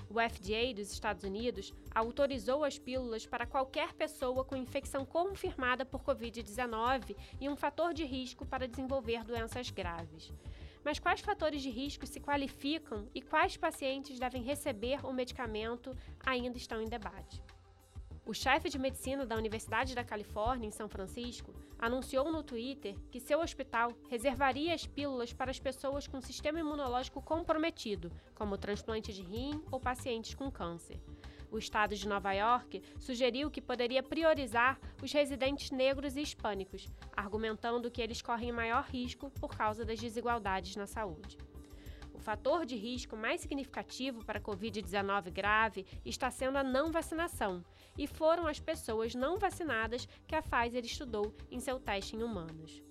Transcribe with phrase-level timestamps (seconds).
[0.10, 6.04] O FDA dos Estados Unidos autorizou as pílulas para qualquer pessoa com infecção confirmada por
[6.04, 10.34] Covid-19 e um fator de risco para desenvolver doenças graves.
[10.84, 15.96] Mas quais fatores de risco se qualificam e quais pacientes devem receber o medicamento
[16.26, 17.42] ainda estão em debate.
[18.26, 23.20] O chefe de medicina da Universidade da Califórnia, em São Francisco, anunciou no Twitter que
[23.20, 29.22] seu hospital reservaria as pílulas para as pessoas com sistema imunológico comprometido, como transplante de
[29.22, 31.02] rim ou pacientes com câncer.
[31.54, 37.90] O estado de Nova York sugeriu que poderia priorizar os residentes negros e hispânicos, argumentando
[37.90, 41.38] que eles correm maior risco por causa das desigualdades na saúde
[42.24, 47.64] fator de risco mais significativo para a Covid-19 grave está sendo a não vacinação,
[47.98, 52.82] e foram as pessoas não vacinadas que a Pfizer estudou em seu teste em humanos.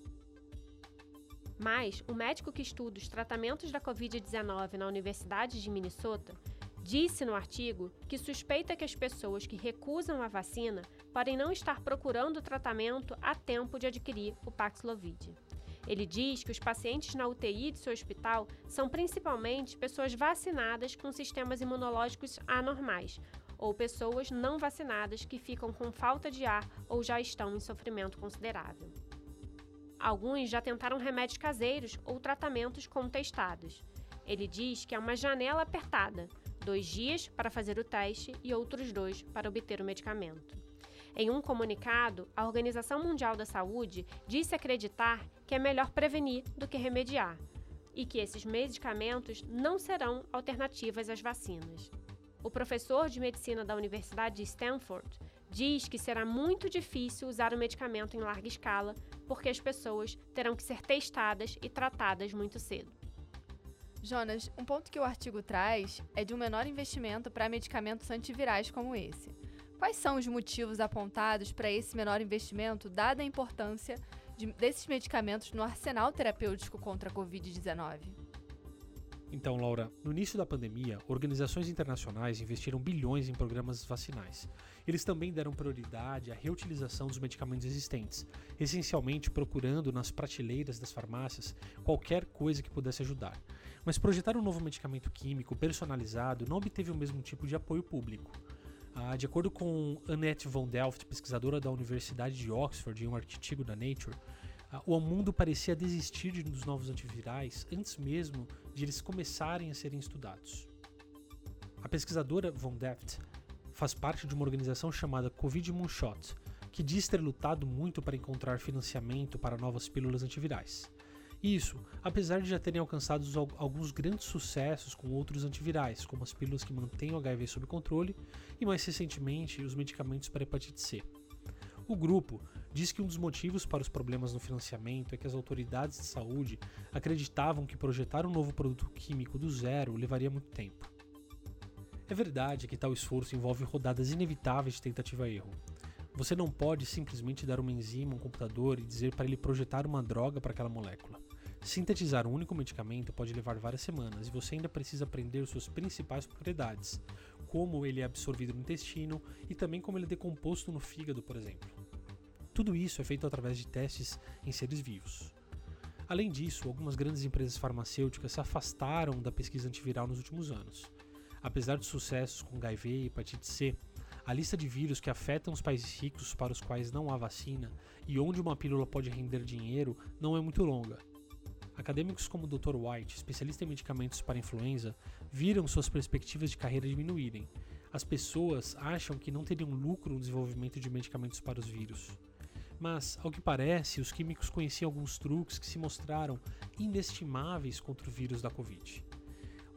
[1.57, 6.33] Mas o médico que estuda os tratamentos da Covid-19 na Universidade de Minnesota
[6.83, 10.81] disse no artigo que suspeita que as pessoas que recusam a vacina
[11.13, 15.33] podem não estar procurando tratamento a tempo de adquirir o Paxlovid.
[15.87, 21.11] Ele diz que os pacientes na UTI de seu hospital são principalmente pessoas vacinadas com
[21.11, 23.19] sistemas imunológicos anormais
[23.57, 28.17] ou pessoas não vacinadas que ficam com falta de ar ou já estão em sofrimento
[28.17, 28.91] considerável.
[29.99, 33.81] Alguns já tentaram remédios caseiros ou tratamentos contestados.
[34.25, 36.27] Ele diz que é uma janela apertada,
[36.63, 40.57] dois dias para fazer o teste e outros dois para obter o medicamento.
[41.15, 46.67] Em um comunicado, a Organização Mundial da Saúde disse acreditar que é melhor prevenir do
[46.67, 47.37] que remediar
[47.93, 51.91] e que esses medicamentos não serão alternativas às vacinas.
[52.43, 55.07] O professor de medicina da Universidade de Stanford
[55.49, 58.95] diz que será muito difícil usar o medicamento em larga escala,
[59.27, 62.91] porque as pessoas terão que ser testadas e tratadas muito cedo.
[64.03, 68.69] Jonas, um ponto que o artigo traz é de um menor investimento para medicamentos antivirais
[68.69, 69.29] como esse.
[69.79, 73.95] Quais são os motivos apontados para esse menor investimento, dada a importância
[74.35, 78.22] de, desses medicamentos no arsenal terapêutico contra a Covid-19?
[79.35, 84.47] Então, Laura, no início da pandemia, organizações internacionais investiram bilhões em programas vacinais.
[84.85, 88.27] Eles também deram prioridade à reutilização dos medicamentos existentes,
[88.59, 93.35] essencialmente procurando nas prateleiras das farmácias qualquer coisa que pudesse ajudar.
[93.83, 98.31] Mas projetar um novo medicamento químico personalizado não obteve o mesmo tipo de apoio público.
[98.93, 103.63] Ah, de acordo com Annette von Delft, pesquisadora da Universidade de Oxford, em um artigo
[103.63, 104.15] da Nature,
[104.85, 110.67] o mundo parecia desistir dos novos antivirais antes mesmo de eles começarem a serem estudados.
[111.81, 113.19] A pesquisadora Von Deft
[113.73, 116.35] faz parte de uma organização chamada Covid Moonshot,
[116.71, 120.89] que diz ter lutado muito para encontrar financiamento para novas pílulas antivirais.
[121.43, 123.25] Isso, apesar de já terem alcançado
[123.57, 128.15] alguns grandes sucessos com outros antivirais, como as pílulas que mantêm o HIV sob controle
[128.61, 131.03] e mais recentemente os medicamentos para hepatite C.
[131.85, 132.39] O grupo
[132.73, 136.05] diz que um dos motivos para os problemas no financiamento é que as autoridades de
[136.05, 136.59] saúde
[136.91, 140.91] acreditavam que projetar um novo produto químico do zero levaria muito tempo.
[142.09, 145.51] É verdade que tal esforço envolve rodadas inevitáveis de tentativa erro.
[146.15, 149.85] Você não pode simplesmente dar uma enzima a um computador e dizer para ele projetar
[149.85, 151.19] uma droga para aquela molécula.
[151.61, 156.25] Sintetizar um único medicamento pode levar várias semanas e você ainda precisa aprender suas principais
[156.25, 156.99] propriedades,
[157.47, 161.37] como ele é absorvido no intestino e também como ele é decomposto no fígado, por
[161.37, 161.82] exemplo.
[162.53, 165.33] Tudo isso é feito através de testes em seres vivos.
[166.07, 170.91] Além disso, algumas grandes empresas farmacêuticas se afastaram da pesquisa antiviral nos últimos anos.
[171.41, 173.75] Apesar de sucessos com HIV e hepatite C,
[174.25, 177.71] a lista de vírus que afetam os países ricos para os quais não há vacina
[178.07, 180.99] e onde uma pílula pode render dinheiro não é muito longa.
[181.75, 182.75] Acadêmicos como o Dr.
[182.75, 184.95] White, especialista em medicamentos para influenza,
[185.31, 187.49] viram suas perspectivas de carreira diminuírem.
[187.91, 192.11] As pessoas acham que não teriam lucro no desenvolvimento de medicamentos para os vírus.
[192.83, 196.37] Mas, ao que parece, os químicos conheciam alguns truques que se mostraram
[196.77, 199.01] inestimáveis contra o vírus da Covid.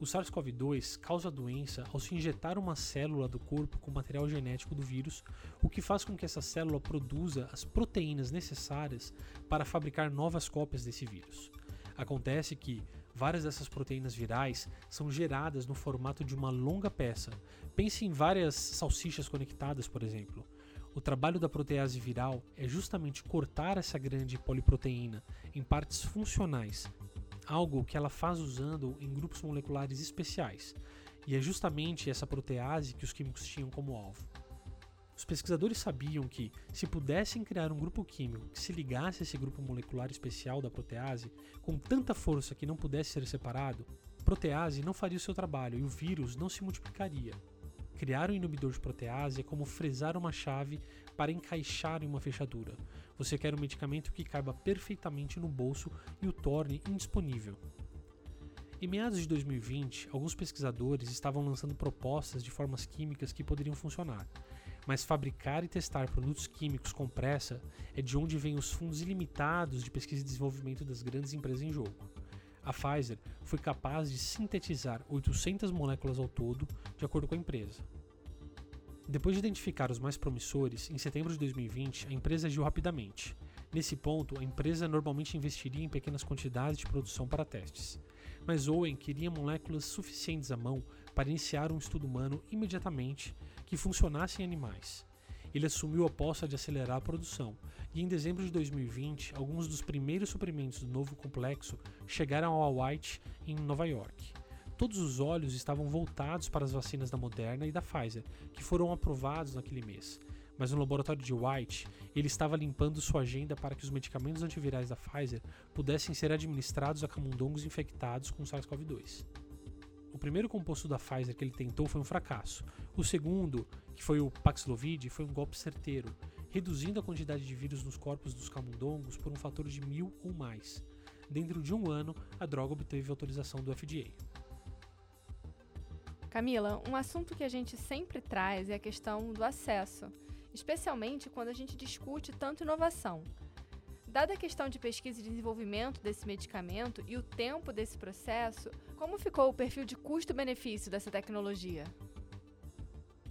[0.00, 4.74] O SARS-CoV-2 causa a doença ao se injetar uma célula do corpo com material genético
[4.74, 5.22] do vírus,
[5.62, 9.14] o que faz com que essa célula produza as proteínas necessárias
[9.48, 11.48] para fabricar novas cópias desse vírus.
[11.96, 12.82] Acontece que
[13.14, 17.30] várias dessas proteínas virais são geradas no formato de uma longa peça.
[17.76, 20.44] Pense em várias salsichas conectadas, por exemplo.
[20.96, 25.22] O trabalho da protease viral é justamente cortar essa grande poliproteína
[25.54, 26.90] em partes funcionais,
[27.46, 30.74] algo que ela faz usando em grupos moleculares especiais.
[31.26, 34.26] E é justamente essa protease que os químicos tinham como alvo.
[35.14, 39.36] Os pesquisadores sabiam que, se pudessem criar um grupo químico que se ligasse a esse
[39.36, 43.84] grupo molecular especial da protease, com tanta força que não pudesse ser separado,
[44.18, 47.34] a protease não faria o seu trabalho e o vírus não se multiplicaria.
[47.96, 50.80] Criar um inibidor de protease é como fresar uma chave
[51.16, 52.76] para encaixar em uma fechadura.
[53.16, 57.56] Você quer um medicamento que caiba perfeitamente no bolso e o torne indisponível.
[58.82, 64.28] Em meados de 2020, alguns pesquisadores estavam lançando propostas de formas químicas que poderiam funcionar,
[64.86, 67.62] mas fabricar e testar produtos químicos com pressa
[67.94, 71.72] é de onde vêm os fundos ilimitados de pesquisa e desenvolvimento das grandes empresas em
[71.72, 71.94] jogo.
[72.66, 76.66] A Pfizer foi capaz de sintetizar 800 moléculas ao todo,
[76.98, 77.80] de acordo com a empresa.
[79.08, 83.36] Depois de identificar os mais promissores, em setembro de 2020, a empresa agiu rapidamente.
[83.72, 88.00] Nesse ponto, a empresa normalmente investiria em pequenas quantidades de produção para testes.
[88.44, 90.82] Mas Owen queria moléculas suficientes à mão
[91.14, 93.32] para iniciar um estudo humano imediatamente
[93.64, 95.05] que funcionasse em animais.
[95.56, 97.56] Ele assumiu a aposta de acelerar a produção,
[97.94, 103.22] e em dezembro de 2020, alguns dos primeiros suprimentos do novo complexo chegaram ao White
[103.46, 104.34] em Nova York.
[104.76, 108.22] Todos os olhos estavam voltados para as vacinas da Moderna e da Pfizer,
[108.52, 110.20] que foram aprovados naquele mês.
[110.58, 114.90] Mas no laboratório de White, ele estava limpando sua agenda para que os medicamentos antivirais
[114.90, 115.40] da Pfizer
[115.72, 119.24] pudessem ser administrados a camundongos infectados com SARS-CoV-2.
[120.16, 122.64] O primeiro composto da Pfizer que ele tentou foi um fracasso.
[122.96, 126.08] O segundo, que foi o Paxlovid, foi um golpe certeiro,
[126.50, 130.32] reduzindo a quantidade de vírus nos corpos dos camundongos por um fator de mil ou
[130.32, 130.82] mais.
[131.28, 134.10] Dentro de um ano, a droga obteve autorização do FDA.
[136.30, 140.10] Camila, um assunto que a gente sempre traz é a questão do acesso,
[140.54, 143.22] especialmente quando a gente discute tanto inovação.
[144.06, 149.18] Dada a questão de pesquisa e desenvolvimento desse medicamento e o tempo desse processo, como
[149.18, 151.84] ficou o perfil de custo-benefício dessa tecnologia?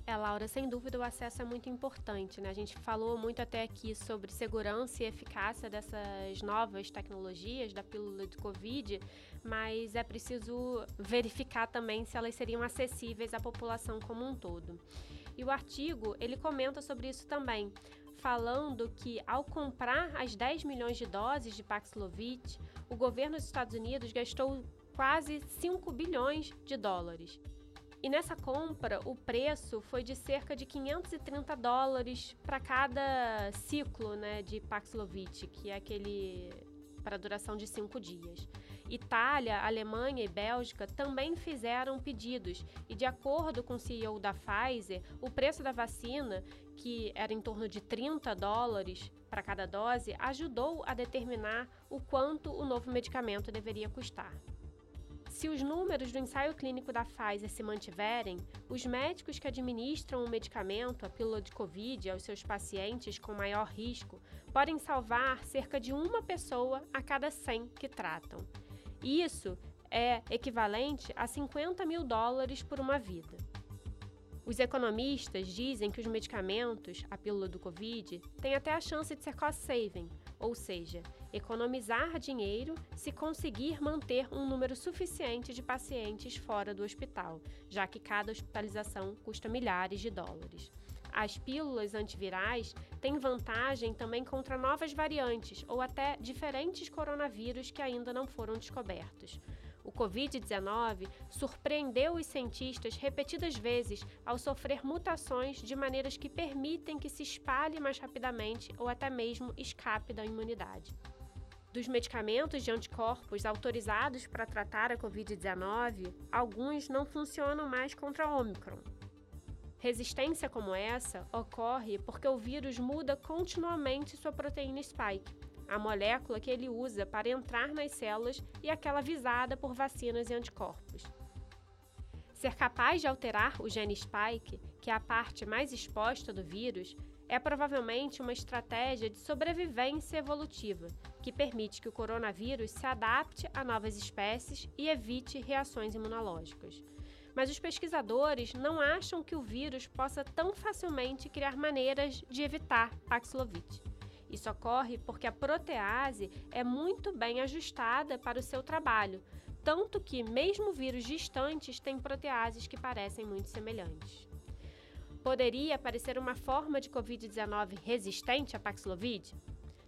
[0.08, 2.50] É, Laura, sem dúvida o acesso é muito importante, né?
[2.50, 8.28] A gente falou muito até aqui sobre segurança e eficácia dessas novas tecnologias da pílula
[8.28, 9.00] de Covid,
[9.44, 14.80] mas é preciso verificar também se elas seriam acessíveis à população como um todo.
[15.36, 17.74] E o artigo, ele comenta sobre isso também,
[18.18, 23.74] falando que ao comprar as 10 milhões de doses de Paxlovid, o governo dos Estados
[23.74, 24.64] Unidos gastou
[24.96, 27.40] quase 5 bilhões de dólares.
[28.02, 34.44] E nessa compra, o preço foi de cerca de 530 dólares para cada ciclo né,
[34.44, 36.52] de Paxlovid, que é aquele
[37.04, 38.50] para duração de cinco dias.
[38.90, 45.04] Itália, Alemanha e Bélgica também fizeram pedidos, e de acordo com o CEO da Pfizer,
[45.22, 46.44] o preço da vacina,
[46.76, 52.52] que era em torno de 30 dólares para cada dose, ajudou a determinar o quanto
[52.52, 54.34] o novo medicamento deveria custar.
[55.36, 58.40] Se os números do ensaio clínico da Pfizer se mantiverem,
[58.70, 63.68] os médicos que administram o medicamento, a pílula de Covid, aos seus pacientes com maior
[63.68, 64.22] risco,
[64.54, 68.40] podem salvar cerca de uma pessoa a cada 100 que tratam.
[69.04, 69.58] Isso
[69.92, 73.36] é equivalente a 50 mil dólares por uma vida.
[74.46, 79.22] Os economistas dizem que os medicamentos, a pílula do Covid, têm até a chance de
[79.22, 80.08] ser cost saving,
[80.40, 81.04] ou seja,
[81.36, 88.00] economizar dinheiro se conseguir manter um número suficiente de pacientes fora do hospital, já que
[88.00, 90.72] cada hospitalização custa milhares de dólares.
[91.12, 98.14] As pílulas antivirais têm vantagem também contra novas variantes ou até diferentes coronavírus que ainda
[98.14, 99.40] não foram descobertos.
[99.86, 107.08] O Covid-19 surpreendeu os cientistas repetidas vezes ao sofrer mutações de maneiras que permitem que
[107.08, 110.98] se espalhe mais rapidamente ou até mesmo escape da imunidade.
[111.76, 118.38] Dos medicamentos de anticorpos autorizados para tratar a Covid-19, alguns não funcionam mais contra a
[118.38, 118.80] Omicron.
[119.78, 126.50] Resistência como essa ocorre porque o vírus muda continuamente sua proteína spike, a molécula que
[126.50, 131.04] ele usa para entrar nas células e aquela visada por vacinas e anticorpos.
[132.32, 136.96] Ser capaz de alterar o gene spike, que é a parte mais exposta do vírus,
[137.28, 140.88] é provavelmente uma estratégia de sobrevivência evolutiva
[141.22, 146.84] que permite que o coronavírus se adapte a novas espécies e evite reações imunológicas.
[147.36, 152.96] Mas os pesquisadores não acham que o vírus possa tão facilmente criar maneiras de evitar
[153.08, 153.84] Paxlovid.
[154.30, 159.22] Isso ocorre porque a protease é muito bem ajustada para o seu trabalho,
[159.64, 164.28] tanto que mesmo vírus distantes têm proteases que parecem muito semelhantes.
[165.26, 169.34] Poderia parecer uma forma de Covid-19 resistente a Paxlovid?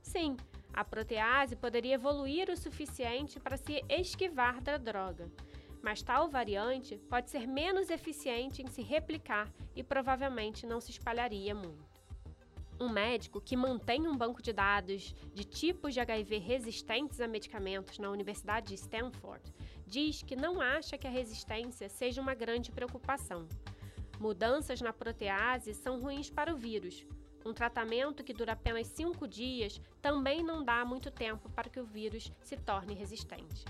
[0.02, 0.36] Sim,
[0.74, 5.32] a protease poderia evoluir o suficiente para se esquivar da droga,
[5.80, 11.54] mas tal variante pode ser menos eficiente em se replicar e provavelmente não se espalharia
[11.54, 11.86] muito.
[12.80, 18.00] Um médico que mantém um banco de dados de tipos de HIV resistentes a medicamentos
[18.00, 19.54] na Universidade de Stanford
[19.86, 23.48] diz que não acha que a resistência seja uma grande preocupação.
[24.20, 27.06] Mudanças na protease são ruins para o vírus.
[27.46, 31.86] Um tratamento que dura apenas 5 dias também não dá muito tempo para que o
[31.86, 33.64] vírus se torne resistente.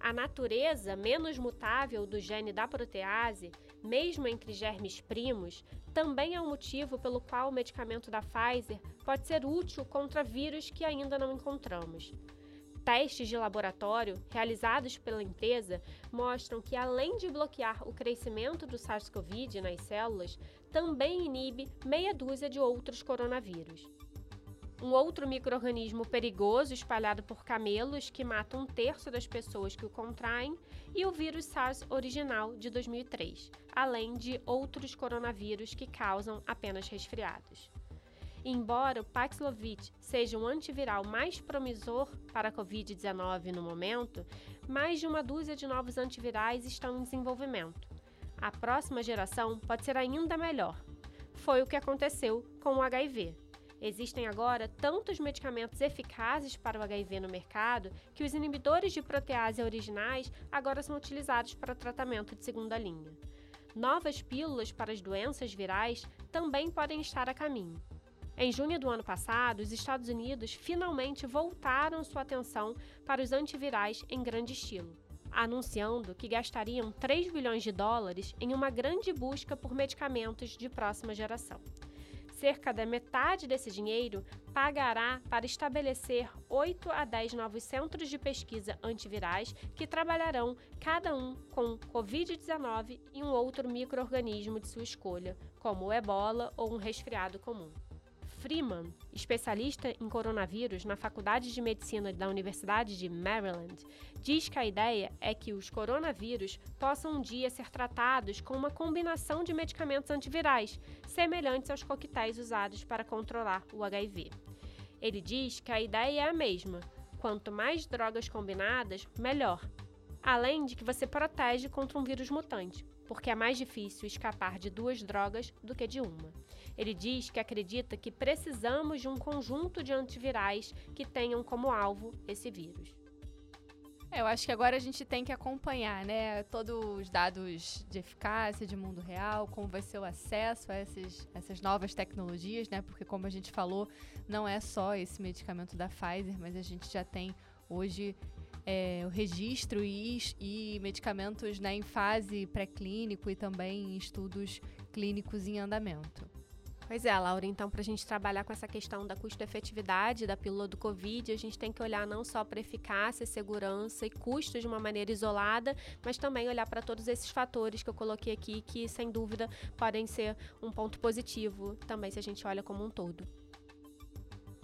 [0.00, 6.44] A natureza menos mutável do gene da protease, mesmo entre germes primos, também é o
[6.44, 11.18] um motivo pelo qual o medicamento da Pfizer pode ser útil contra vírus que ainda
[11.18, 12.12] não encontramos.
[12.84, 19.60] Testes de laboratório realizados pela empresa mostram que, além de bloquear o crescimento do SARS-CoV
[19.60, 20.38] nas células,
[20.70, 23.88] também inibe meia dúzia de outros coronavírus
[24.82, 29.90] um outro microorganismo perigoso espalhado por camelos que mata um terço das pessoas que o
[29.90, 30.58] contraem,
[30.94, 37.70] e o vírus SARS original de 2003, além de outros coronavírus que causam apenas resfriados.
[38.44, 44.26] Embora o Paxlovid seja um antiviral mais promissor para a Covid-19 no momento,
[44.68, 47.88] mais de uma dúzia de novos antivirais estão em desenvolvimento.
[48.40, 50.76] A próxima geração pode ser ainda melhor.
[51.34, 53.36] Foi o que aconteceu com o HIV.
[53.80, 59.62] Existem agora tantos medicamentos eficazes para o HIV no mercado que os inibidores de protease
[59.62, 63.12] originais agora são utilizados para tratamento de segunda linha.
[63.74, 67.80] Novas pílulas para as doenças virais também podem estar a caminho.
[68.42, 72.74] Em junho do ano passado, os Estados Unidos finalmente voltaram sua atenção
[73.06, 74.96] para os antivirais em grande estilo,
[75.30, 81.14] anunciando que gastariam 3 bilhões de dólares em uma grande busca por medicamentos de próxima
[81.14, 81.60] geração
[82.42, 88.76] cerca da metade desse dinheiro pagará para estabelecer 8 a 10 novos centros de pesquisa
[88.82, 95.86] antivirais que trabalharão cada um com Covid-19 e um outro microorganismo de sua escolha, como
[95.86, 97.70] o ebola ou um resfriado comum.
[98.42, 103.76] Freeman, especialista em coronavírus na Faculdade de Medicina da Universidade de Maryland,
[104.20, 108.68] diz que a ideia é que os coronavírus possam um dia ser tratados com uma
[108.68, 114.28] combinação de medicamentos antivirais, semelhantes aos coquetéis usados para controlar o HIV.
[115.00, 116.80] Ele diz que a ideia é a mesma:
[117.20, 119.64] quanto mais drogas combinadas, melhor.
[120.20, 124.70] Além de que você protege contra um vírus mutante, porque é mais difícil escapar de
[124.70, 126.32] duas drogas do que de uma.
[126.76, 132.14] Ele diz que acredita que precisamos de um conjunto de antivirais que tenham como alvo
[132.26, 132.94] esse vírus.
[134.14, 137.98] É, eu acho que agora a gente tem que acompanhar, né, todos os dados de
[137.98, 142.82] eficácia de mundo real, como vai ser o acesso a essas, essas novas tecnologias, né,
[142.82, 143.88] porque como a gente falou,
[144.28, 147.34] não é só esse medicamento da Pfizer, mas a gente já tem
[147.70, 148.14] hoje
[148.64, 154.60] é, o registro e, e medicamentos né, em fase pré-clínico e também em estudos
[154.92, 156.30] clínicos em andamento.
[156.86, 160.68] Pois é, Laura, então para a gente trabalhar com essa questão da custo-efetividade da pílula
[160.68, 164.66] do Covid, a gente tem que olhar não só para eficácia, segurança e custos de
[164.66, 168.86] uma maneira isolada, mas também olhar para todos esses fatores que eu coloquei aqui, que
[168.88, 173.26] sem dúvida podem ser um ponto positivo também se a gente olha como um todo.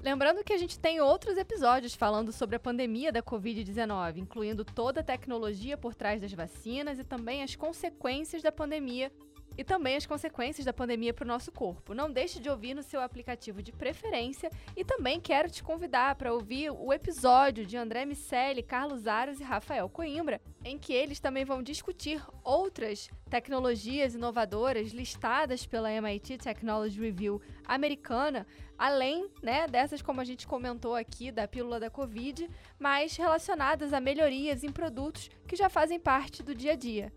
[0.01, 5.01] Lembrando que a gente tem outros episódios falando sobre a pandemia da Covid-19, incluindo toda
[5.01, 9.11] a tecnologia por trás das vacinas e também as consequências da pandemia
[9.57, 11.93] e também as consequências da pandemia para o nosso corpo.
[11.95, 16.33] Não deixe de ouvir no seu aplicativo de preferência e também quero te convidar para
[16.33, 21.45] ouvir o episódio de André Miceli, Carlos Aras e Rafael Coimbra, em que eles também
[21.45, 30.21] vão discutir outras tecnologias inovadoras listadas pela MIT Technology Review americana, além né, dessas, como
[30.21, 35.57] a gente comentou aqui, da pílula da Covid, mas relacionadas a melhorias em produtos que
[35.57, 37.13] já fazem parte do dia a dia.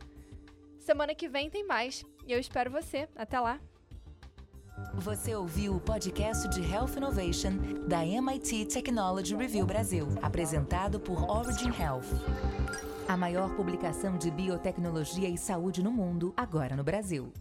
[0.79, 2.03] Semana que vem tem mais.
[2.25, 3.07] E eu espero você.
[3.15, 3.59] Até lá.
[4.95, 7.51] Você ouviu o podcast de Health Innovation
[7.87, 12.07] da MIT Technology Review Brasil, apresentado por Origin Health.
[13.07, 17.31] A maior publicação de biotecnologia e saúde no mundo, agora no Brasil.